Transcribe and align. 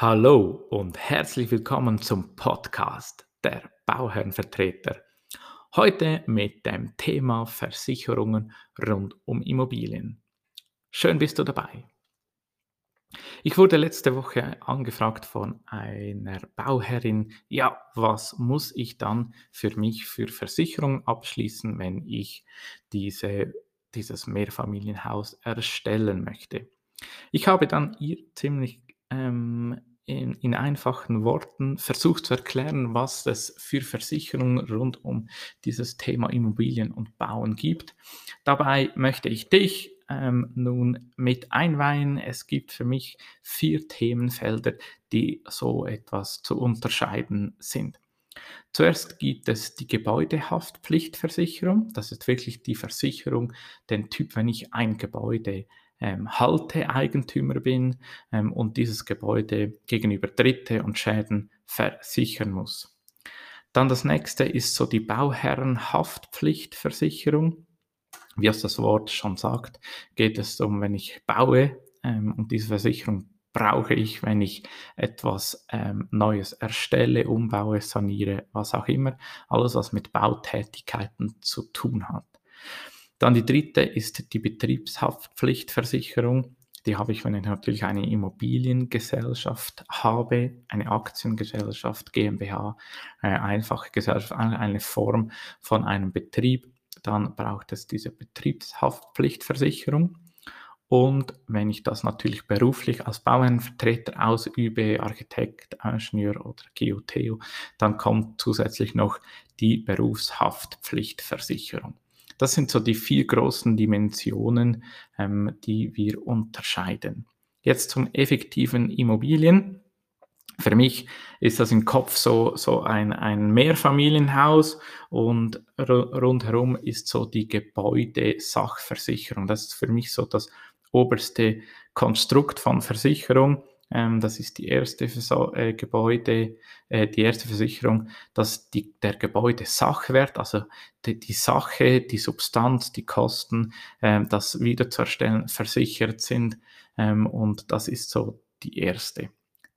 Hallo 0.00 0.64
und 0.70 0.96
herzlich 0.96 1.50
willkommen 1.50 2.00
zum 2.00 2.36
Podcast 2.36 3.26
der 3.42 3.68
Bauherrenvertreter. 3.84 5.02
Heute 5.74 6.22
mit 6.28 6.64
dem 6.64 6.96
Thema 6.96 7.46
Versicherungen 7.46 8.52
rund 8.80 9.16
um 9.24 9.42
Immobilien. 9.42 10.22
Schön 10.92 11.18
bist 11.18 11.40
du 11.40 11.42
dabei. 11.42 11.88
Ich 13.42 13.58
wurde 13.58 13.76
letzte 13.76 14.14
Woche 14.14 14.62
angefragt 14.62 15.26
von 15.26 15.64
einer 15.66 16.42
Bauherrin, 16.54 17.32
ja, 17.48 17.76
was 17.96 18.38
muss 18.38 18.72
ich 18.76 18.98
dann 18.98 19.34
für 19.50 19.76
mich 19.76 20.06
für 20.06 20.28
Versicherungen 20.28 21.04
abschließen, 21.08 21.76
wenn 21.80 22.06
ich 22.06 22.44
diese, 22.92 23.52
dieses 23.96 24.28
Mehrfamilienhaus 24.28 25.34
erstellen 25.42 26.22
möchte. 26.22 26.70
Ich 27.32 27.48
habe 27.48 27.66
dann 27.66 27.96
ihr 27.98 28.18
ziemlich 28.36 28.87
ähm, 29.10 29.80
in, 30.04 30.34
in, 30.34 30.54
einfachen 30.54 31.22
Worten 31.22 31.76
versucht 31.76 32.26
zu 32.26 32.34
erklären, 32.34 32.94
was 32.94 33.26
es 33.26 33.54
für 33.58 33.82
Versicherungen 33.82 34.58
rund 34.58 35.04
um 35.04 35.28
dieses 35.64 35.98
Thema 35.98 36.30
Immobilien 36.30 36.92
und 36.92 37.18
Bauen 37.18 37.56
gibt. 37.56 37.94
Dabei 38.44 38.90
möchte 38.94 39.28
ich 39.28 39.50
dich 39.50 39.92
ähm, 40.08 40.50
nun 40.54 41.12
mit 41.16 41.52
einweihen. 41.52 42.18
Es 42.18 42.46
gibt 42.46 42.72
für 42.72 42.84
mich 42.84 43.18
vier 43.42 43.86
Themenfelder, 43.86 44.74
die 45.12 45.42
so 45.48 45.84
etwas 45.84 46.42
zu 46.42 46.58
unterscheiden 46.58 47.54
sind. 47.58 48.00
Zuerst 48.72 49.18
gibt 49.18 49.48
es 49.48 49.74
die 49.74 49.86
Gebäudehaftpflichtversicherung. 49.86 51.92
Das 51.92 52.12
ist 52.12 52.26
wirklich 52.28 52.62
die 52.62 52.76
Versicherung, 52.76 53.52
den 53.90 54.10
Typ, 54.10 54.36
wenn 54.36 54.48
ich 54.48 54.72
ein 54.72 54.98
Gebäude 54.98 55.66
ähm, 56.00 56.28
Halteeigentümer 56.30 57.60
bin 57.60 57.98
ähm, 58.32 58.52
und 58.52 58.76
dieses 58.76 59.04
Gebäude 59.04 59.78
gegenüber 59.86 60.26
Dritte 60.28 60.82
und 60.82 60.98
Schäden 60.98 61.50
versichern 61.66 62.50
muss. 62.50 62.98
Dann 63.72 63.88
das 63.88 64.04
nächste 64.04 64.44
ist 64.44 64.74
so 64.74 64.84
die 64.86 65.00
Bauherrenhaftpflichtversicherung. 65.00 67.66
Wie 68.36 68.46
es 68.46 68.62
das 68.62 68.78
Wort 68.78 69.10
schon 69.10 69.36
sagt, 69.36 69.80
geht 70.14 70.38
es 70.38 70.60
um, 70.60 70.80
wenn 70.80 70.94
ich 70.94 71.20
baue 71.26 71.76
ähm, 72.02 72.32
und 72.36 72.52
diese 72.52 72.68
Versicherung 72.68 73.28
brauche 73.52 73.94
ich, 73.94 74.22
wenn 74.22 74.40
ich 74.40 74.62
etwas 74.96 75.66
ähm, 75.70 76.08
Neues 76.10 76.52
erstelle, 76.52 77.28
umbaue, 77.28 77.80
saniere, 77.80 78.46
was 78.52 78.74
auch 78.74 78.86
immer. 78.86 79.16
Alles, 79.48 79.74
was 79.74 79.92
mit 79.92 80.12
Bautätigkeiten 80.12 81.36
zu 81.40 81.70
tun 81.72 82.08
hat. 82.08 82.26
Dann 83.18 83.34
die 83.34 83.44
dritte 83.44 83.82
ist 83.82 84.32
die 84.32 84.38
Betriebshaftpflichtversicherung. 84.38 86.56
Die 86.86 86.96
habe 86.96 87.10
ich, 87.12 87.24
wenn 87.24 87.34
ich 87.34 87.44
natürlich 87.44 87.84
eine 87.84 88.08
Immobiliengesellschaft 88.08 89.84
habe, 89.90 90.62
eine 90.68 90.90
Aktiengesellschaft, 90.90 92.12
GmbH, 92.12 92.76
eine 93.20 93.42
einfache 93.42 93.90
Gesellschaft, 93.90 94.32
eine 94.32 94.78
Form 94.80 95.32
von 95.60 95.84
einem 95.84 96.12
Betrieb. 96.12 96.72
Dann 97.02 97.34
braucht 97.34 97.72
es 97.72 97.88
diese 97.88 98.10
Betriebshaftpflichtversicherung. 98.10 100.16
Und 100.88 101.34
wenn 101.46 101.68
ich 101.68 101.82
das 101.82 102.04
natürlich 102.04 102.46
beruflich 102.46 103.06
als 103.06 103.20
Bauherrenvertreter 103.20 104.26
ausübe, 104.26 105.00
Architekt, 105.00 105.76
Ingenieur 105.84 106.46
oder 106.46 106.64
Geotheo, 106.74 107.38
dann 107.76 107.98
kommt 107.98 108.40
zusätzlich 108.40 108.94
noch 108.94 109.20
die 109.60 109.76
Berufshaftpflichtversicherung. 109.76 111.92
Das 112.38 112.52
sind 112.52 112.70
so 112.70 112.80
die 112.80 112.94
vier 112.94 113.26
großen 113.26 113.76
Dimensionen, 113.76 114.84
ähm, 115.18 115.58
die 115.64 115.94
wir 115.96 116.26
unterscheiden. 116.26 117.26
Jetzt 117.62 117.90
zum 117.90 118.08
effektiven 118.14 118.90
Immobilien. 118.90 119.82
Für 120.60 120.74
mich 120.74 121.06
ist 121.40 121.60
das 121.60 121.70
im 121.70 121.84
Kopf 121.84 122.16
so, 122.16 122.56
so 122.56 122.82
ein, 122.82 123.12
ein 123.12 123.52
Mehrfamilienhaus 123.52 124.80
und 125.08 125.62
rundherum 125.78 126.76
ist 126.76 127.06
so 127.06 127.26
die 127.26 127.46
Gebäudesachversicherung. 127.46 129.46
Das 129.46 129.62
ist 129.64 129.74
für 129.74 129.86
mich 129.86 130.12
so 130.12 130.24
das 130.24 130.50
oberste 130.90 131.60
Konstrukt 131.94 132.58
von 132.58 132.80
Versicherung. 132.80 133.62
Ähm, 133.90 134.20
das 134.20 134.38
ist 134.38 134.58
die 134.58 134.68
erste 134.68 135.08
Verso 135.08 135.54
äh, 135.54 135.72
Gebäude, 135.72 136.56
äh, 136.88 137.08
die 137.08 137.22
erste 137.22 137.48
Versicherung, 137.48 138.08
dass 138.34 138.70
die, 138.70 138.94
der 139.02 139.14
Gebäudesachwert, 139.14 140.38
also 140.38 140.62
die, 141.06 141.18
die, 141.18 141.32
Sache, 141.32 142.02
die 142.02 142.18
Substanz, 142.18 142.92
die 142.92 143.06
Kosten, 143.06 143.72
ähm, 144.02 144.28
das 144.28 144.60
wiederzuerstellen, 144.60 145.48
versichert 145.48 146.20
sind. 146.20 146.58
Ähm, 146.98 147.26
und 147.26 147.72
das 147.72 147.88
ist 147.88 148.10
so 148.10 148.42
die 148.62 148.78
erste. 148.78 149.30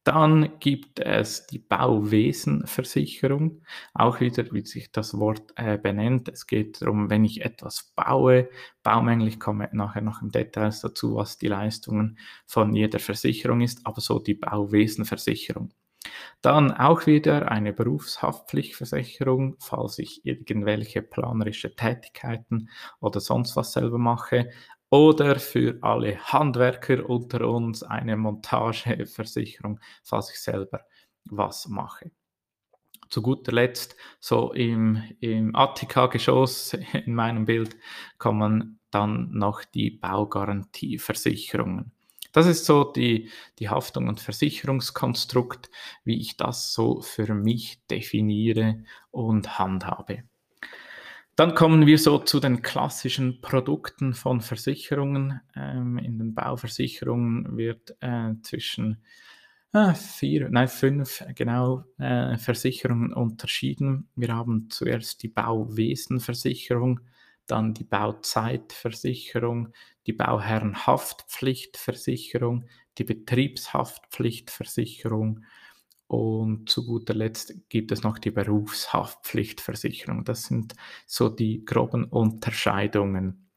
Dann 0.04 0.58
gibt 0.60 1.00
es 1.00 1.46
die 1.46 1.60
Bauwesenversicherung, 1.60 3.62
auch 3.94 4.20
wieder, 4.20 4.52
wie 4.52 4.66
sich 4.66 4.92
das 4.92 5.20
Wort 5.20 5.54
äh, 5.58 5.78
benennt. 5.78 6.28
Es 6.28 6.48
geht 6.48 6.82
darum, 6.82 7.12
wenn 7.12 7.24
ich 7.24 7.46
etwas 7.46 7.94
baue, 7.96 8.50
Baumängel, 8.82 9.28
ich 9.28 9.40
komme 9.40 9.70
nachher 9.74 10.02
noch 10.02 10.24
im 10.24 10.32
Detail 10.32 10.74
dazu, 10.82 11.16
was 11.16 11.38
die 11.38 11.48
Leistungen 11.48 12.18
von 12.48 12.74
jeder 12.74 12.98
Versicherung 12.98 13.62
ist, 13.62 13.86
aber 13.86 14.02
so 14.02 14.18
die 14.18 14.34
Bauwesenversicherung. 14.34 15.72
Dann 16.42 16.72
auch 16.72 17.06
wieder 17.06 17.52
eine 17.52 17.72
Berufshaftpflichtversicherung, 17.72 19.58
falls 19.60 20.00
ich 20.00 20.26
irgendwelche 20.26 21.04
planerische 21.04 21.76
Tätigkeiten 21.76 22.70
oder 23.00 23.20
sonst 23.20 23.56
was 23.56 23.74
selber 23.74 24.00
mache 24.00 24.50
oder 24.92 25.40
für 25.40 25.80
alle 25.82 26.20
Handwerker 26.20 27.10
unter 27.10 27.48
uns 27.48 27.82
eine 27.82 28.18
Montageversicherung, 28.18 29.80
falls 30.04 30.32
ich 30.32 30.40
selber 30.40 30.86
was 31.26 31.68
mache. 31.68 32.12
Zu 33.10 33.22
guter 33.22 33.54
Letzt, 33.54 33.96
so 34.20 34.54
im, 34.54 35.02
im 35.22 35.56
Attika-Geschoss 35.56 36.74
in 37.06 37.16
meinem 37.16 37.46
Bild, 37.46 37.76
kommen 38.18 38.80
dann 38.92 39.32
noch 39.32 39.64
die 39.64 39.92
Baugarantieversicherungen. 39.92 41.94
Das 42.34 42.46
ist 42.46 42.66
so 42.66 42.84
die, 42.84 43.30
die 43.60 43.70
Haftung 43.70 44.08
und 44.08 44.20
Versicherungskonstrukt, 44.20 45.70
wie 46.04 46.20
ich 46.20 46.38
das 46.38 46.74
so 46.74 47.02
für 47.02 47.34
mich 47.34 47.86
definiere 47.88 48.84
und 49.10 49.60
handhabe. 49.60 50.24
Dann 51.36 51.56
kommen 51.56 51.88
wir 51.88 51.98
so 51.98 52.20
zu 52.20 52.40
den 52.40 52.62
klassischen 52.62 53.42
Produkten 53.42 54.14
von 54.14 54.42
Versicherungen. 54.42 55.42
Ähm, 55.56 55.98
in 55.98 56.20
den 56.20 56.36
Bauversicherungen 56.36 57.58
wird 57.58 57.96
äh, 58.02 58.36
zwischen 58.44 59.04
äh, 59.74 59.94
vier, 59.94 60.50
nein, 60.50 60.68
fünf 60.68 61.24
genau 61.34 61.86
äh, 61.98 62.38
Versicherungen 62.38 63.14
unterschieden. 63.14 64.10
Wir 64.16 64.36
haben 64.36 64.70
zuerst 64.70 65.24
die 65.24 65.30
Bauwesenversicherung, 65.30 67.00
dann 67.48 67.74
die 67.74 67.86
Bauzeitversicherung, 67.86 69.70
die 70.08 70.14
Bauherrenhaftpflichtversicherung, 70.14 72.66
die 72.98 73.06
Betriebshaftpflichtversicherung 73.06 75.46
und 76.12 76.68
zu 76.68 76.86
guter 76.86 77.14
Letzt 77.14 77.70
gibt 77.70 77.94
es 77.94 78.04
noch 78.04 78.20
die 78.20 78.32
Berufshaftpflichtversicherung. 78.32 80.26
Das 80.26 80.44
sind 80.44 80.76
so 81.06 81.30
die 81.30 81.64
groben 81.64 82.04
Unterscheidungen. 82.04 83.50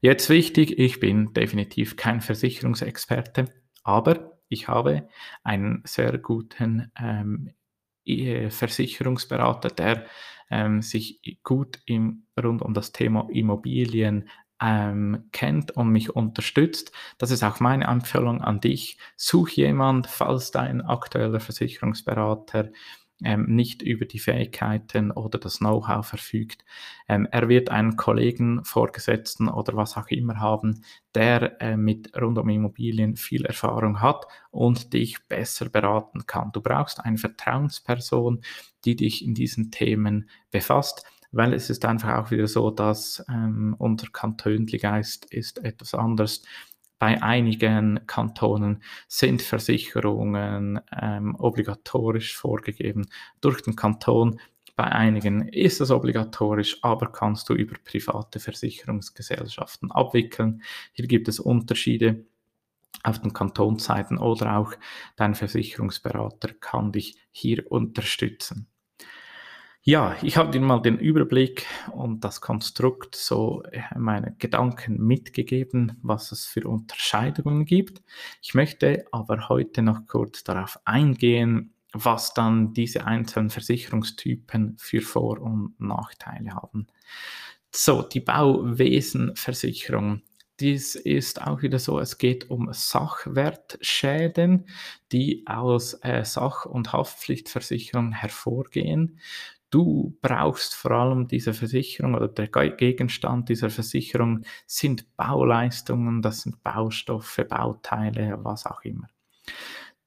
Jetzt 0.00 0.30
wichtig, 0.30 0.78
ich 0.78 1.00
bin 1.00 1.34
definitiv 1.34 1.96
kein 1.96 2.22
Versicherungsexperte, 2.22 3.52
aber 3.82 4.40
ich 4.48 4.68
habe 4.68 5.10
einen 5.44 5.82
sehr 5.84 6.16
guten 6.16 6.90
ähm, 6.98 7.50
Versicherungsberater, 8.06 9.68
der 9.68 10.06
ähm, 10.50 10.80
sich 10.80 11.20
gut 11.42 11.78
im, 11.84 12.24
rund 12.42 12.62
um 12.62 12.72
das 12.72 12.92
Thema 12.92 13.28
Immobilien 13.30 14.30
ähm, 14.60 15.28
kennt 15.32 15.72
und 15.72 15.90
mich 15.90 16.14
unterstützt. 16.14 16.92
Das 17.18 17.30
ist 17.30 17.42
auch 17.44 17.60
meine 17.60 17.86
Empfehlung 17.86 18.42
an 18.42 18.60
dich. 18.60 18.98
Such 19.16 19.50
jemand, 19.50 20.06
falls 20.06 20.50
dein 20.50 20.80
aktueller 20.80 21.40
Versicherungsberater 21.40 22.70
ähm, 23.24 23.46
nicht 23.46 23.82
über 23.82 24.04
die 24.04 24.18
Fähigkeiten 24.18 25.10
oder 25.10 25.38
das 25.38 25.58
Know-how 25.58 26.06
verfügt. 26.06 26.64
Ähm, 27.08 27.26
er 27.30 27.48
wird 27.48 27.70
einen 27.70 27.96
Kollegen, 27.96 28.64
Vorgesetzten 28.64 29.48
oder 29.48 29.76
was 29.76 29.96
auch 29.96 30.08
immer 30.08 30.38
haben, 30.38 30.84
der 31.14 31.60
äh, 31.60 31.76
mit 31.76 32.16
rund 32.16 32.38
um 32.38 32.48
Immobilien 32.48 33.16
viel 33.16 33.44
Erfahrung 33.44 34.00
hat 34.00 34.26
und 34.50 34.92
dich 34.92 35.16
besser 35.26 35.68
beraten 35.68 36.26
kann. 36.26 36.52
Du 36.52 36.60
brauchst 36.60 37.04
eine 37.04 37.18
Vertrauensperson, 37.18 38.42
die 38.84 38.94
dich 38.94 39.24
in 39.24 39.34
diesen 39.34 39.70
Themen 39.70 40.28
befasst 40.50 41.04
weil 41.32 41.52
es 41.52 41.70
ist 41.70 41.84
einfach 41.84 42.18
auch 42.18 42.30
wieder 42.30 42.46
so, 42.46 42.70
dass 42.70 43.24
ähm, 43.28 43.74
unser 43.78 44.08
Kantönligeist 44.08 45.26
ist 45.26 45.64
etwas 45.64 45.94
anders. 45.94 46.42
Bei 46.98 47.22
einigen 47.22 48.06
Kantonen 48.06 48.82
sind 49.06 49.42
Versicherungen 49.42 50.80
ähm, 51.00 51.34
obligatorisch 51.36 52.36
vorgegeben 52.36 53.06
durch 53.40 53.62
den 53.62 53.76
Kanton. 53.76 54.40
Bei 54.74 54.84
einigen 54.84 55.48
ist 55.48 55.80
es 55.80 55.90
obligatorisch, 55.90 56.78
aber 56.82 57.12
kannst 57.12 57.48
du 57.48 57.54
über 57.54 57.76
private 57.84 58.40
Versicherungsgesellschaften 58.40 59.90
abwickeln. 59.92 60.62
Hier 60.92 61.06
gibt 61.06 61.28
es 61.28 61.40
Unterschiede. 61.40 62.24
auf 63.04 63.20
den 63.20 63.32
Kantonsseiten 63.32 64.18
oder 64.18 64.58
auch 64.58 64.74
dein 65.16 65.34
Versicherungsberater 65.34 66.54
kann 66.54 66.92
dich 66.92 67.16
hier 67.30 67.70
unterstützen. 67.70 68.68
Ja, 69.88 70.16
ich 70.20 70.36
habe 70.36 70.50
dir 70.50 70.60
mal 70.60 70.82
den 70.82 70.98
Überblick 70.98 71.64
und 71.92 72.22
das 72.22 72.42
Konstrukt, 72.42 73.16
so 73.16 73.62
äh, 73.72 73.80
meine 73.96 74.34
Gedanken 74.38 74.98
mitgegeben, 74.98 75.96
was 76.02 76.30
es 76.30 76.44
für 76.44 76.68
Unterscheidungen 76.68 77.64
gibt. 77.64 78.02
Ich 78.42 78.52
möchte 78.52 79.06
aber 79.12 79.48
heute 79.48 79.80
noch 79.80 80.06
kurz 80.06 80.44
darauf 80.44 80.78
eingehen, 80.84 81.72
was 81.94 82.34
dann 82.34 82.74
diese 82.74 83.06
einzelnen 83.06 83.48
Versicherungstypen 83.48 84.76
für 84.76 85.00
Vor- 85.00 85.40
und 85.40 85.80
Nachteile 85.80 86.54
haben. 86.54 86.86
So, 87.74 88.02
die 88.02 88.20
Bauwesenversicherung. 88.20 90.20
Dies 90.60 90.96
ist 90.96 91.40
auch 91.40 91.62
wieder 91.62 91.78
so, 91.78 91.98
es 91.98 92.18
geht 92.18 92.50
um 92.50 92.70
Sachwertschäden, 92.72 94.68
die 95.12 95.44
aus 95.46 95.94
äh, 96.02 96.26
Sach- 96.26 96.66
und 96.66 96.92
Haftpflichtversicherung 96.92 98.12
hervorgehen. 98.12 99.18
Du 99.70 100.16
brauchst 100.22 100.74
vor 100.74 100.92
allem 100.92 101.28
diese 101.28 101.52
Versicherung 101.52 102.14
oder 102.14 102.28
der 102.28 102.48
Gegenstand 102.48 103.50
dieser 103.50 103.68
Versicherung 103.68 104.44
sind 104.66 105.14
Bauleistungen, 105.16 106.22
das 106.22 106.42
sind 106.42 106.62
Baustoffe, 106.62 107.44
Bauteile, 107.48 108.38
was 108.42 108.64
auch 108.64 108.82
immer. 108.82 109.08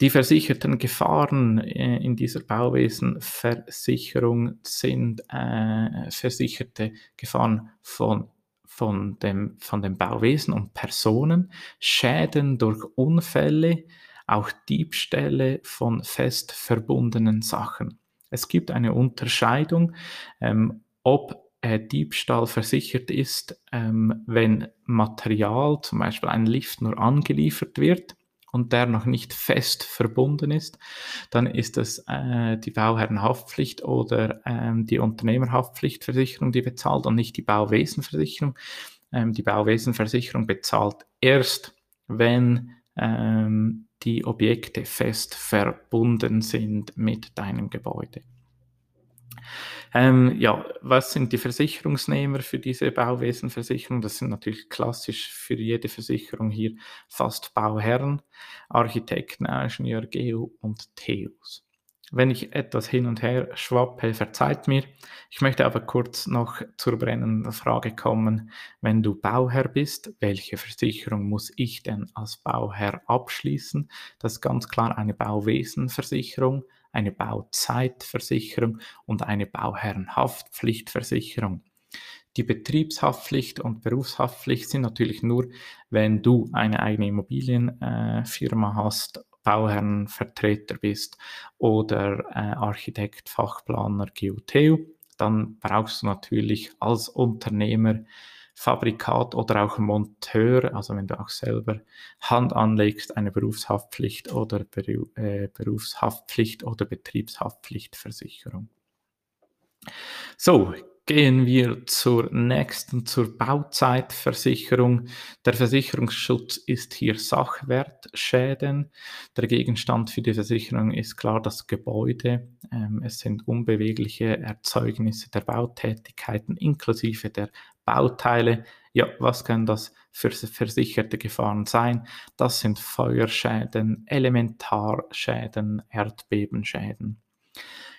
Die 0.02 0.10
versicherten 0.10 0.78
Gefahren 0.80 1.60
äh, 1.60 1.98
in 1.98 2.16
dieser 2.16 2.40
Bauwesenversicherung 2.40 4.56
sind 4.64 5.22
äh, 5.30 6.10
versicherte 6.10 6.94
Gefahren 7.18 7.70
von, 7.84 8.28
von, 8.66 9.20
dem, 9.20 9.58
von 9.60 9.84
dem 9.84 10.00
Bauwesen 10.00 10.56
und 10.56 10.74
Personen, 10.74 11.52
Schäden 11.80 12.58
durch 12.58 12.84
Unfälle, 12.96 13.84
auch 14.26 14.50
Diebstähle 14.70 15.60
von 15.62 16.04
fest 16.04 16.52
verbundenen 16.52 17.44
Sachen. 17.44 18.01
Es 18.32 18.48
gibt 18.48 18.72
eine 18.72 18.94
Unterscheidung, 18.94 19.94
ähm, 20.40 20.84
ob 21.04 21.52
äh, 21.62 21.80
Diebstahl 21.80 22.48
versichert 22.48 23.12
ist, 23.12 23.62
ähm, 23.72 24.24
wenn 24.26 24.68
Material, 24.86 25.80
zum 25.84 26.00
Beispiel 26.00 26.30
ein 26.30 26.48
Lift, 26.48 26.82
nur 26.82 26.98
angeliefert 26.98 27.78
wird 27.78 28.16
und 28.52 28.74
der 28.74 28.88
noch 28.88 29.06
nicht 29.06 29.34
fest 29.34 29.84
verbunden 29.84 30.52
ist, 30.52 30.80
dann 31.30 31.46
ist 31.46 31.78
es 31.78 32.04
äh, 32.08 32.58
die 32.58 32.72
Bauherrenhaftpflicht 32.72 33.84
oder 33.84 34.42
ähm, 34.46 34.86
die 34.86 35.00
Unternehmerhaftpflichtversicherung, 35.00 36.52
die 36.52 36.64
bezahlt 36.64 37.06
und 37.06 37.16
nicht 37.16 37.38
die 37.38 37.44
Bauwesenversicherung. 37.44 38.58
Ähm, 39.14 39.34
die 39.34 39.44
Bauwesenversicherung 39.44 40.48
bezahlt 40.48 41.06
erst, 41.20 41.76
wenn 42.08 42.72
ähm, 42.98 43.88
die 44.04 44.26
Objekte 44.26 44.86
fest 44.86 45.36
verbunden 45.36 46.42
sind 46.42 46.98
mit 46.98 47.38
deinem 47.38 47.70
Gebäude. 47.70 48.24
Ähm, 49.94 50.40
ja, 50.40 50.66
was 50.82 51.12
sind 51.12 51.34
die 51.34 51.38
Versicherungsnehmer 51.38 52.40
für 52.40 52.60
diese 52.60 52.92
Bauwesenversicherung? 52.92 54.02
Das 54.02 54.18
sind 54.18 54.30
natürlich 54.30 54.70
klassisch 54.70 55.32
für 55.32 55.56
jede 55.56 55.90
Versicherung 55.90 56.50
hier 56.50 56.76
fast 57.10 57.54
Bauherren, 57.54 58.22
Architekten, 58.70 59.46
Ingenieur, 59.46 60.06
Geo 60.06 60.54
und 60.62 60.96
Theos. 60.96 61.66
Wenn 62.14 62.30
ich 62.30 62.54
etwas 62.54 62.90
hin 62.90 63.06
und 63.06 63.22
her 63.22 63.48
schwappe, 63.56 64.14
verzeiht 64.14 64.68
mir. 64.68 64.84
Ich 65.30 65.40
möchte 65.40 65.66
aber 65.66 65.80
kurz 65.80 66.28
noch 66.28 66.62
zur 66.76 67.00
brennenden 67.00 67.54
Frage 67.54 67.96
kommen. 67.96 68.52
Wenn 68.82 69.02
du 69.02 69.16
Bauherr 69.16 69.70
bist, 69.70 70.14
welche 70.20 70.58
Versicherung 70.58 71.30
muss 71.30 71.54
ich 71.56 71.84
denn 71.84 72.12
als 72.14 72.36
Bauherr 72.36 73.02
abschließen? 73.06 73.90
Das 74.20 74.34
ist 74.34 74.42
ganz 74.42 74.68
klar 74.68 74.98
eine 74.98 75.14
Bauwesenversicherung, 75.14 76.66
eine 76.92 77.14
Bauzeitversicherung 77.14 78.80
und 79.06 79.24
eine 79.24 79.46
Bauherrenhaftpflichtversicherung. 79.46 81.64
Die 82.36 82.44
Betriebshaftpflicht 82.44 83.62
und 83.62 83.84
Berufshaftpflicht 83.84 84.70
sind 84.70 84.82
natürlich 84.82 85.24
nur, 85.24 85.48
wenn 85.90 86.22
du 86.22 86.50
eine 86.52 86.82
eigene 86.82 87.08
Immobilienfirma 87.08 88.76
hast, 88.76 89.26
Bauherrenvertreter 89.44 90.78
bist 90.78 91.18
oder 91.58 92.20
äh, 92.32 92.56
Architekt, 92.56 93.30
Fachplaner, 93.30 94.08
GUTU, 94.08 94.80
dann 95.18 95.58
brauchst 95.60 96.02
du 96.02 96.08
natürlich 96.08 96.72
als 96.80 97.10
Unternehmer 97.10 98.04
Fabrikat 98.54 99.34
oder 99.34 99.64
auch 99.64 99.80
Monteur, 99.80 100.76
also 100.76 100.96
wenn 100.96 101.08
du 101.08 101.20
auch 101.20 101.30
selber 101.30 101.82
Hand 102.20 102.54
anlegst, 102.54 103.18
eine 103.18 103.32
Berufshaftpflicht 103.32 104.32
oder 104.32 104.64
Beru 104.66 105.08
äh, 105.16 105.48
Berufshaftpflicht 105.48 106.64
oder 106.64 106.86
Betriebshaftpflichtversicherung. 106.86 108.70
So, 110.38 110.74
gehen 111.14 111.46
wir 111.46 111.86
zur 111.88 112.32
nächsten, 112.32 113.06
zur 113.06 113.38
Bauzeitversicherung. 113.38 115.08
Der 115.44 115.54
Versicherungsschutz 115.54 116.56
ist 116.56 116.94
hier 116.94 117.20
Sachwertschäden. 117.20 118.92
Der 119.36 119.48
Gegenstand 119.48 120.10
für 120.10 120.22
die 120.22 120.34
Versicherung 120.34 120.92
ist 120.92 121.18
klar 121.18 121.42
das 121.42 121.68
Gebäude. 121.68 122.48
Ähm, 122.72 123.02
es 123.04 123.20
sind 123.20 123.46
unbewegliche 123.46 124.40
Erzeugnisse 124.40 125.30
der 125.30 125.42
Bautätigkeiten 125.42 126.56
inklusive 126.56 127.30
der 127.30 127.50
Bauteile. 127.84 128.64
Ja, 128.94 129.08
was 129.20 129.44
können 129.44 129.66
das 129.66 129.94
für 130.14 130.32
versicherte 130.32 131.18
Gefahren 131.18 131.66
sein? 131.66 132.08
Das 132.38 132.62
sind 132.62 132.80
Feuerschäden, 132.80 134.06
Elementarschäden, 134.08 135.82
Erdbebenschäden. 135.90 137.22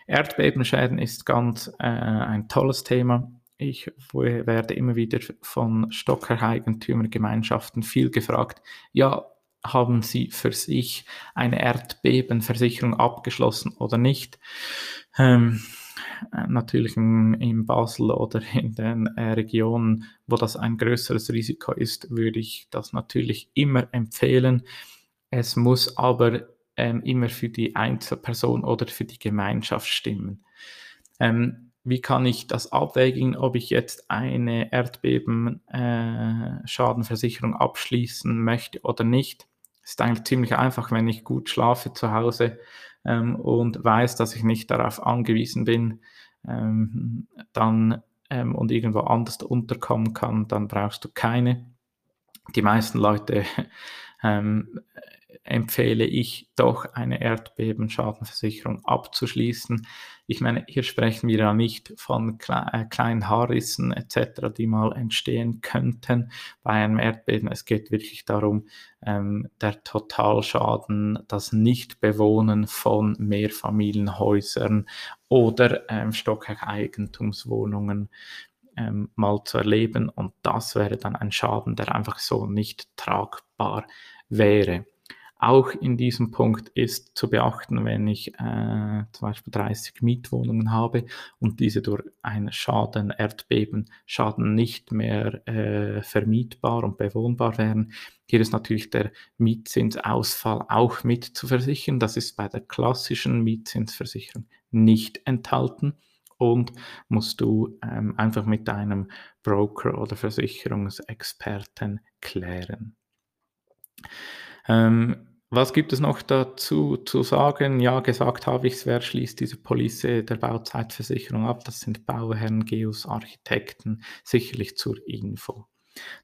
Erdbebenschäden 0.06 0.98
ist 0.98 1.26
ganz 1.26 1.72
äh, 1.78 1.86
ein 1.86 2.48
tolles 2.48 2.84
Thema. 2.84 3.30
Ich 3.56 3.90
werde 4.12 4.74
immer 4.74 4.96
wieder 4.96 5.20
von 5.40 5.90
Stocker-Eigentümergemeinschaften 5.92 7.82
viel 7.82 8.10
gefragt, 8.10 8.60
ja, 8.92 9.26
haben 9.64 10.02
Sie 10.02 10.30
für 10.30 10.52
sich 10.52 11.04
eine 11.34 11.62
Erdbebenversicherung 11.62 12.94
abgeschlossen 12.94 13.74
oder 13.78 13.96
nicht? 13.96 14.40
Ähm, 15.16 15.62
äh, 16.32 16.46
natürlich 16.48 16.96
in, 16.96 17.34
in, 17.34 17.66
Basel 17.66 18.10
oder 18.10 18.42
in 18.54 18.74
den 18.74 19.06
äh, 19.16 19.32
Regionen, 19.32 20.04
wo 20.26 20.36
das 20.36 20.56
ein 20.56 20.76
größeres 20.76 21.32
Risiko 21.32 21.72
ist, 21.72 22.10
würde 22.10 22.40
ich 22.40 22.68
das 22.70 22.92
natürlich 22.92 23.50
immer 23.54 23.88
empfehlen. 23.92 24.62
Es 25.30 25.56
muss 25.56 25.96
aber 25.96 26.48
ähm, 26.82 27.00
immer 27.02 27.28
für 27.28 27.48
die 27.48 27.76
Einzelperson 27.76 28.64
oder 28.64 28.88
für 28.88 29.04
die 29.04 29.20
Gemeinschaft 29.20 29.86
stimmen. 29.86 30.44
Ähm, 31.20 31.70
wie 31.84 32.00
kann 32.00 32.26
ich 32.26 32.48
das 32.48 32.72
abwägen, 32.72 33.36
ob 33.36 33.54
ich 33.54 33.70
jetzt 33.70 34.10
eine 34.10 34.72
Erdbebenschadenversicherung 34.72 37.54
äh, 37.54 37.58
abschließen 37.58 38.36
möchte 38.42 38.80
oder 38.82 39.04
nicht? 39.04 39.46
Ist 39.84 40.00
eigentlich 40.00 40.24
ziemlich 40.24 40.56
einfach, 40.56 40.90
wenn 40.90 41.06
ich 41.06 41.22
gut 41.22 41.50
schlafe 41.50 41.92
zu 41.92 42.10
Hause 42.10 42.58
ähm, 43.04 43.36
und 43.36 43.84
weiß, 43.84 44.16
dass 44.16 44.34
ich 44.34 44.42
nicht 44.42 44.72
darauf 44.72 45.06
angewiesen 45.06 45.64
bin, 45.64 46.00
ähm, 46.48 47.28
dann 47.52 48.02
ähm, 48.28 48.56
und 48.56 48.72
irgendwo 48.72 48.98
anders 49.00 49.36
unterkommen 49.36 50.14
kann, 50.14 50.48
dann 50.48 50.66
brauchst 50.66 51.04
du 51.04 51.10
keine. 51.14 51.64
Die 52.56 52.62
meisten 52.62 52.98
Leute 52.98 53.44
ähm, 54.24 54.80
empfehle 55.44 56.04
ich 56.04 56.50
doch 56.56 56.84
eine 56.94 57.20
Erdbebenschadenversicherung 57.20 58.84
abzuschließen. 58.84 59.86
Ich 60.26 60.40
meine, 60.40 60.64
hier 60.68 60.82
sprechen 60.82 61.28
wir 61.28 61.38
ja 61.38 61.52
nicht 61.52 61.92
von 61.96 62.38
äh, 62.48 62.84
kleinen 62.86 63.28
Haarrissen 63.28 63.92
etc., 63.92 64.52
die 64.56 64.66
mal 64.66 64.92
entstehen 64.92 65.60
könnten 65.60 66.30
bei 66.62 66.72
einem 66.72 66.98
Erdbeben. 66.98 67.50
Es 67.50 67.64
geht 67.64 67.90
wirklich 67.90 68.24
darum, 68.24 68.66
ähm, 69.04 69.48
der 69.60 69.82
Totalschaden, 69.82 71.18
das 71.28 71.52
Nichtbewohnen 71.52 72.66
von 72.66 73.16
Mehrfamilienhäusern 73.18 74.86
oder 75.28 75.90
ähm, 75.90 76.12
Stockeigentumswohnungen 76.12 78.08
ähm, 78.76 79.10
mal 79.16 79.42
zu 79.44 79.58
erleben. 79.58 80.08
Und 80.08 80.32
das 80.42 80.74
wäre 80.74 80.96
dann 80.96 81.16
ein 81.16 81.32
Schaden, 81.32 81.76
der 81.76 81.94
einfach 81.94 82.18
so 82.18 82.46
nicht 82.46 82.88
tragbar 82.96 83.86
wäre. 84.28 84.86
Auch 85.42 85.70
in 85.70 85.96
diesem 85.96 86.30
Punkt 86.30 86.68
ist 86.68 87.18
zu 87.18 87.28
beachten, 87.28 87.84
wenn 87.84 88.06
ich 88.06 88.32
äh, 88.34 89.02
zum 89.10 89.28
Beispiel 89.28 89.50
30 89.50 90.00
Mietwohnungen 90.00 90.70
habe 90.70 91.06
und 91.40 91.58
diese 91.58 91.82
durch 91.82 92.04
einen 92.22 92.52
Schaden, 92.52 93.10
Erdbeben, 93.10 93.90
Schaden 94.06 94.54
nicht 94.54 94.92
mehr 94.92 95.44
äh, 95.48 96.00
vermietbar 96.02 96.84
und 96.84 96.96
bewohnbar 96.96 97.58
wären. 97.58 97.92
Hier 98.24 98.40
ist 98.40 98.52
natürlich 98.52 98.90
der 98.90 99.10
Mietzinsausfall 99.36 100.66
auch 100.68 101.02
mit 101.02 101.24
zu 101.24 101.48
versichern. 101.48 101.98
Das 101.98 102.16
ist 102.16 102.36
bei 102.36 102.46
der 102.46 102.60
klassischen 102.60 103.42
Mietzinsversicherung 103.42 104.46
nicht 104.70 105.22
enthalten 105.24 105.94
und 106.38 106.70
musst 107.08 107.40
du 107.40 107.80
ähm, 107.82 108.16
einfach 108.16 108.46
mit 108.46 108.68
deinem 108.68 109.10
Broker 109.42 109.98
oder 109.98 110.14
Versicherungsexperten 110.14 111.98
klären. 112.20 112.94
Ähm, 114.68 115.26
was 115.54 115.74
gibt 115.74 115.92
es 115.92 116.00
noch 116.00 116.22
dazu 116.22 116.96
zu 116.96 117.22
sagen? 117.22 117.78
Ja, 117.78 118.00
gesagt 118.00 118.46
habe 118.46 118.66
ich 118.66 118.72
es, 118.72 118.86
wer 118.86 119.02
schließt 119.02 119.38
diese 119.38 119.58
Police 119.58 120.00
der 120.00 120.36
Bauzeitversicherung 120.36 121.46
ab? 121.46 121.62
Das 121.64 121.80
sind 121.80 122.06
Bauherren, 122.06 122.64
Geos, 122.64 123.04
Architekten, 123.04 124.02
sicherlich 124.24 124.78
zur 124.78 124.96
Info. 125.06 125.66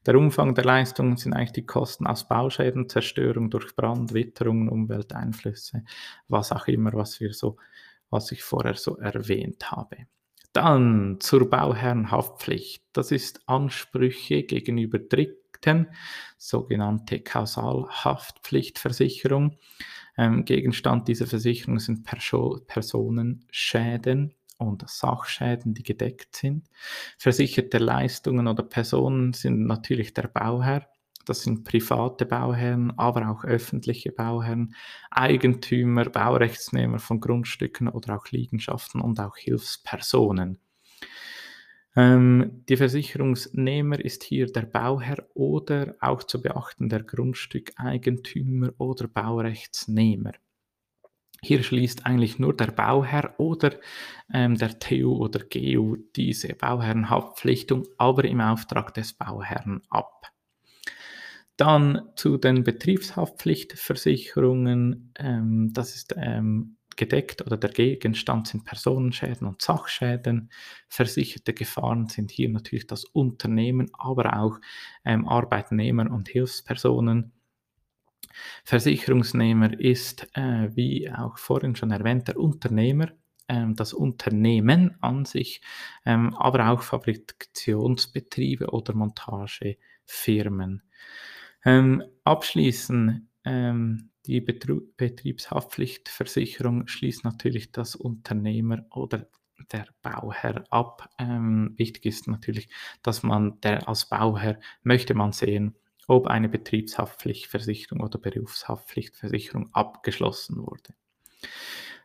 Der 0.06 0.16
Umfang 0.16 0.54
der 0.54 0.64
Leistungen 0.64 1.18
sind 1.18 1.35
eigentlich 1.35 1.52
die 1.52 1.66
Kosten 1.66 2.06
aus 2.06 2.26
Bauschäden, 2.26 2.88
Zerstörung 2.88 3.50
durch 3.50 3.76
Brand, 3.76 4.14
Witterungen, 4.14 4.70
Umwelteinflüsse, 4.70 5.85
was 6.28 6.50
auch 6.50 6.66
immer, 6.66 6.94
was 6.94 7.20
wir 7.20 7.35
so, 7.35 7.58
was 8.08 8.32
ich 8.32 8.42
vorher 8.42 8.76
so 8.76 8.97
erwähnt 8.97 9.70
habe. 9.70 10.06
Dann 10.54 11.18
zur 11.20 11.50
Bauherrenhaftpflicht. 11.50 12.82
Das 12.94 13.12
ist 13.12 13.47
Ansprüche 13.47 14.44
gegenüber 14.44 14.99
Dritten, 14.99 15.48
sogenannte 16.37 17.21
Kausalhaftpflichtversicherung. 17.21 19.57
Ähm, 20.17 20.45
Gegenstand 20.45 21.09
dieser 21.09 21.27
Versicherung 21.27 21.79
sind 21.79 22.05
Perso 22.05 22.61
Personenschäden 22.67 24.35
und 24.59 24.88
Sachschäden, 24.88 25.75
die 25.75 25.83
gedeckt 25.83 26.37
sind. 26.37 26.69
Versicherte 27.17 27.79
Leistungen 27.79 28.49
oder 28.49 28.65
Personen 28.65 29.33
sind 29.33 29.67
natürlich 29.67 30.15
der 30.15 30.29
Bauherr. 30.29 30.88
Das 31.25 31.43
sind 31.43 31.65
private 31.65 32.25
Bauherren, 32.25 32.99
aber 32.99 33.31
auch 33.31 33.45
öffentliche 33.45 34.12
Bauherren, 34.12 34.75
Eigentümer, 35.11 36.09
Baurechtsnehmer 36.09 36.99
von 36.99 37.21
Grundstücken 37.21 37.88
oder 37.88 38.17
auch 38.17 38.29
Liegenschaften 38.29 39.00
und 39.00 39.21
auch 39.21 39.37
Hilfspersonen. 39.37 40.59
Ähm, 41.99 42.62
die 42.69 42.76
Versicherungsnehmer 42.76 43.99
ist 43.99 44.23
hier 44.23 44.47
der 44.47 44.67
Bauherr 44.67 45.26
oder 45.35 45.97
auch 45.99 46.23
zu 46.23 46.40
beachten 46.40 46.88
der 46.88 47.02
Grundstückeigentümer 47.02 48.71
oder 48.78 49.09
Baurechtsnehmer. 49.09 50.31
Hier 51.43 51.64
schließt 51.64 52.07
eigentlich 52.07 52.38
nur 52.38 52.55
der 52.55 52.69
Bauherr 52.69 53.35
oder 53.38 53.75
ähm, 54.33 54.55
der 54.55 54.78
TU 54.78 55.17
oder 55.17 55.40
GU 55.40 55.97
diese 56.14 56.55
Bauherrenhaftpflichtung, 56.55 57.85
aber 57.97 58.26
im 58.26 58.40
Auftrag 58.40 58.95
des 58.95 59.14
Bauherrn 59.14 59.83
ab. 59.90 60.31
Dann 61.57 62.11
zu 62.14 62.38
den 62.38 62.62
Betriebshaftpflichtversicherungen. 62.62 65.12
Ähm, 65.19 65.73
das 65.73 65.97
ist 65.97 66.14
ähm, 66.17 66.77
gedeckt 66.99 67.40
oder 67.40 67.57
der 67.57 67.71
Gegenstand 67.71 68.49
sind 68.49 68.64
Personenschäden 68.64 69.47
und 69.47 69.62
Sachschäden. 69.62 70.50
Versicherte 70.88 71.55
Gefahren 71.55 72.09
sind 72.09 72.31
hier 72.31 72.50
natürlich 72.50 72.87
das 72.87 73.07
Unternehmen, 73.07 73.90
aber 73.95 74.38
auch 74.38 74.59
ähm, 75.07 75.26
Arbeitnehmer 75.26 76.11
und 76.11 76.28
Hilfspersonen. 76.28 77.33
Versicherungsnehmer 78.64 79.78
ist, 79.81 80.28
äh, 80.35 80.69
wie 80.75 81.11
auch 81.11 81.38
vorhin 81.38 81.75
schon 81.76 81.90
erwähnt, 81.90 82.28
der 82.28 82.38
Unternehmer, 82.38 83.09
ähm, 83.49 83.75
das 83.75 83.95
Unternehmen 83.95 84.97
an 85.00 85.25
sich, 85.25 85.62
ähm, 86.05 86.35
aber 86.37 86.69
auch 86.69 86.83
Fabrikationsbetriebe 86.83 88.67
oder 88.71 88.95
Montagefirmen. 88.95 90.83
Ähm, 91.64 92.05
abschließen, 92.25 93.28
ähm, 93.45 94.11
die 94.28 94.42
Betru 94.42 94.82
Betriebshaftpflichtversicherung 94.99 96.87
schließt 96.87 97.25
natürlich 97.25 97.73
das 97.73 97.97
Unternehmer 97.97 98.85
oder 98.90 99.26
der 99.73 99.87
Bauherr 100.02 100.64
ab. 100.70 101.08
Ähm, 101.18 101.75
wichtig 101.76 102.04
ist 102.06 102.28
natürlich, 102.28 102.68
dass 103.02 103.23
man 103.23 103.58
der 103.62 103.88
als 103.88 104.08
Bauherr 104.08 104.61
möchte 104.82 105.14
man 105.14 105.32
sehen, 105.32 105.75
ob 106.06 106.26
eine 106.26 106.49
Betriebshaftpflichtversicherung 106.49 108.02
oder 108.02 108.18
Berufshaftpflichtversicherung 108.18 109.70
abgeschlossen 109.73 110.58
wurde. 110.58 110.94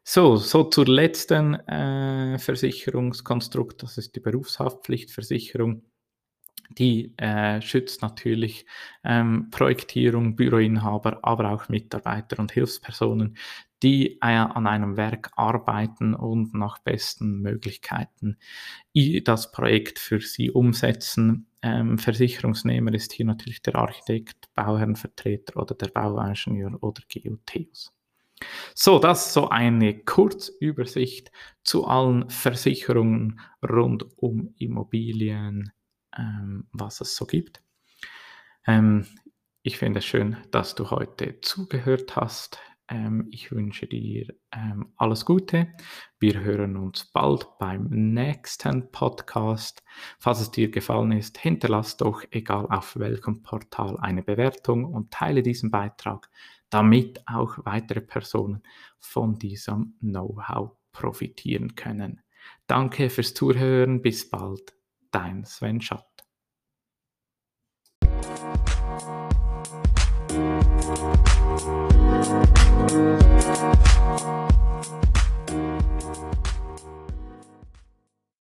So, 0.06 0.38
so 0.38 0.63
zur 0.63 0.86
letzten 0.86 1.56
äh, 1.68 2.39
Versicherungskonstrukt, 2.39 3.84
das 3.84 3.98
ist 3.98 4.15
die 4.15 4.22
Berufshaftpflichtversicherung. 4.22 5.84
Die 6.77 7.13
äh, 7.18 7.62
schützt 7.62 8.01
natürlich 8.01 8.65
ähm, 9.03 9.50
Projektierung, 9.51 10.36
Büroinhaber, 10.36 11.20
aber 11.22 11.51
auch 11.51 11.70
Mitarbeiter 11.70 12.39
und 12.39 12.51
Hilfspersonen, 12.51 13.38
die 13.84 14.18
äh, 14.22 14.36
an 14.36 14.65
einem 14.65 14.98
Werk 14.98 15.32
arbeiten 15.36 16.15
und 16.15 16.53
nach 16.53 16.80
besten 16.80 17.42
Möglichkeiten 17.42 18.38
das 19.24 19.51
Projekt 19.51 20.00
für 20.00 20.22
sie 20.22 20.51
umsetzen. 20.51 21.48
Ähm, 21.62 21.98
Versicherungsnehmer 21.98 22.94
ist 22.94 23.13
hier 23.13 23.25
natürlich 23.25 23.62
der 23.62 23.75
Architekt, 23.75 24.50
Bauherrenvertreter 24.56 25.58
oder 25.62 25.75
der 25.75 25.88
Bauingenieur 25.88 26.82
oder 26.82 27.01
GUTs. 27.12 27.94
So, 28.74 29.00
das 29.00 29.27
ist 29.27 29.34
so 29.34 29.50
eine 29.50 30.00
Kurzübersicht 30.00 31.32
zu 31.63 31.86
allen 31.86 32.30
Versicherungen 32.30 33.39
rund 33.62 34.06
um 34.18 34.53
Immobilien, 34.58 35.72
ähm, 36.17 36.67
was 36.72 37.01
es 37.01 37.15
so 37.15 37.25
gibt. 37.25 37.62
Ähm, 38.65 39.05
ich 39.62 39.77
finde 39.77 40.00
es 40.00 40.05
schön, 40.05 40.38
dass 40.51 40.75
du 40.75 40.91
heute 40.91 41.39
zugehört 41.41 42.15
hast. 42.15 42.60
Ähm, 42.89 43.27
ich 43.32 43.51
wünsche 43.51 43.88
dir 43.88 44.27
ähm, 44.51 44.93
alles 44.98 45.25
Gute. 45.25 45.70
Wir 46.20 46.41
hören 46.41 46.75
uns 46.75 47.05
bald 47.05 47.48
beim 47.60 47.88
nächsten 47.89 48.91
Podcast. 48.91 49.84
Falls 50.20 50.41
es 50.41 50.51
dir 50.51 50.70
gefallen 50.70 51.13
ist, 51.13 51.38
hinterlass 51.38 51.98
doch, 51.98 52.24
egal 52.32 52.67
auf 52.70 52.98
welchem 52.98 53.41
Portal, 53.41 53.98
eine 54.00 54.22
Bewertung 54.22 54.86
und 54.86 55.12
teile 55.12 55.43
diesen 55.43 55.72
Beitrag, 55.72 56.29
damit 56.70 57.22
auch 57.25 57.58
weitere 57.63 58.01
Personen 58.01 58.63
von 59.00 59.39
diesem 59.39 59.96
Know-how 60.01 60.72
profitieren 60.91 61.75
können. 61.75 62.22
Danke 62.67 63.10
fürs 63.10 63.34
Zuhören. 63.34 64.01
Bis 64.01 64.29
bald 64.29 64.83
dein 65.13 65.46
Sven 65.46 65.79
Schott. 65.79 66.05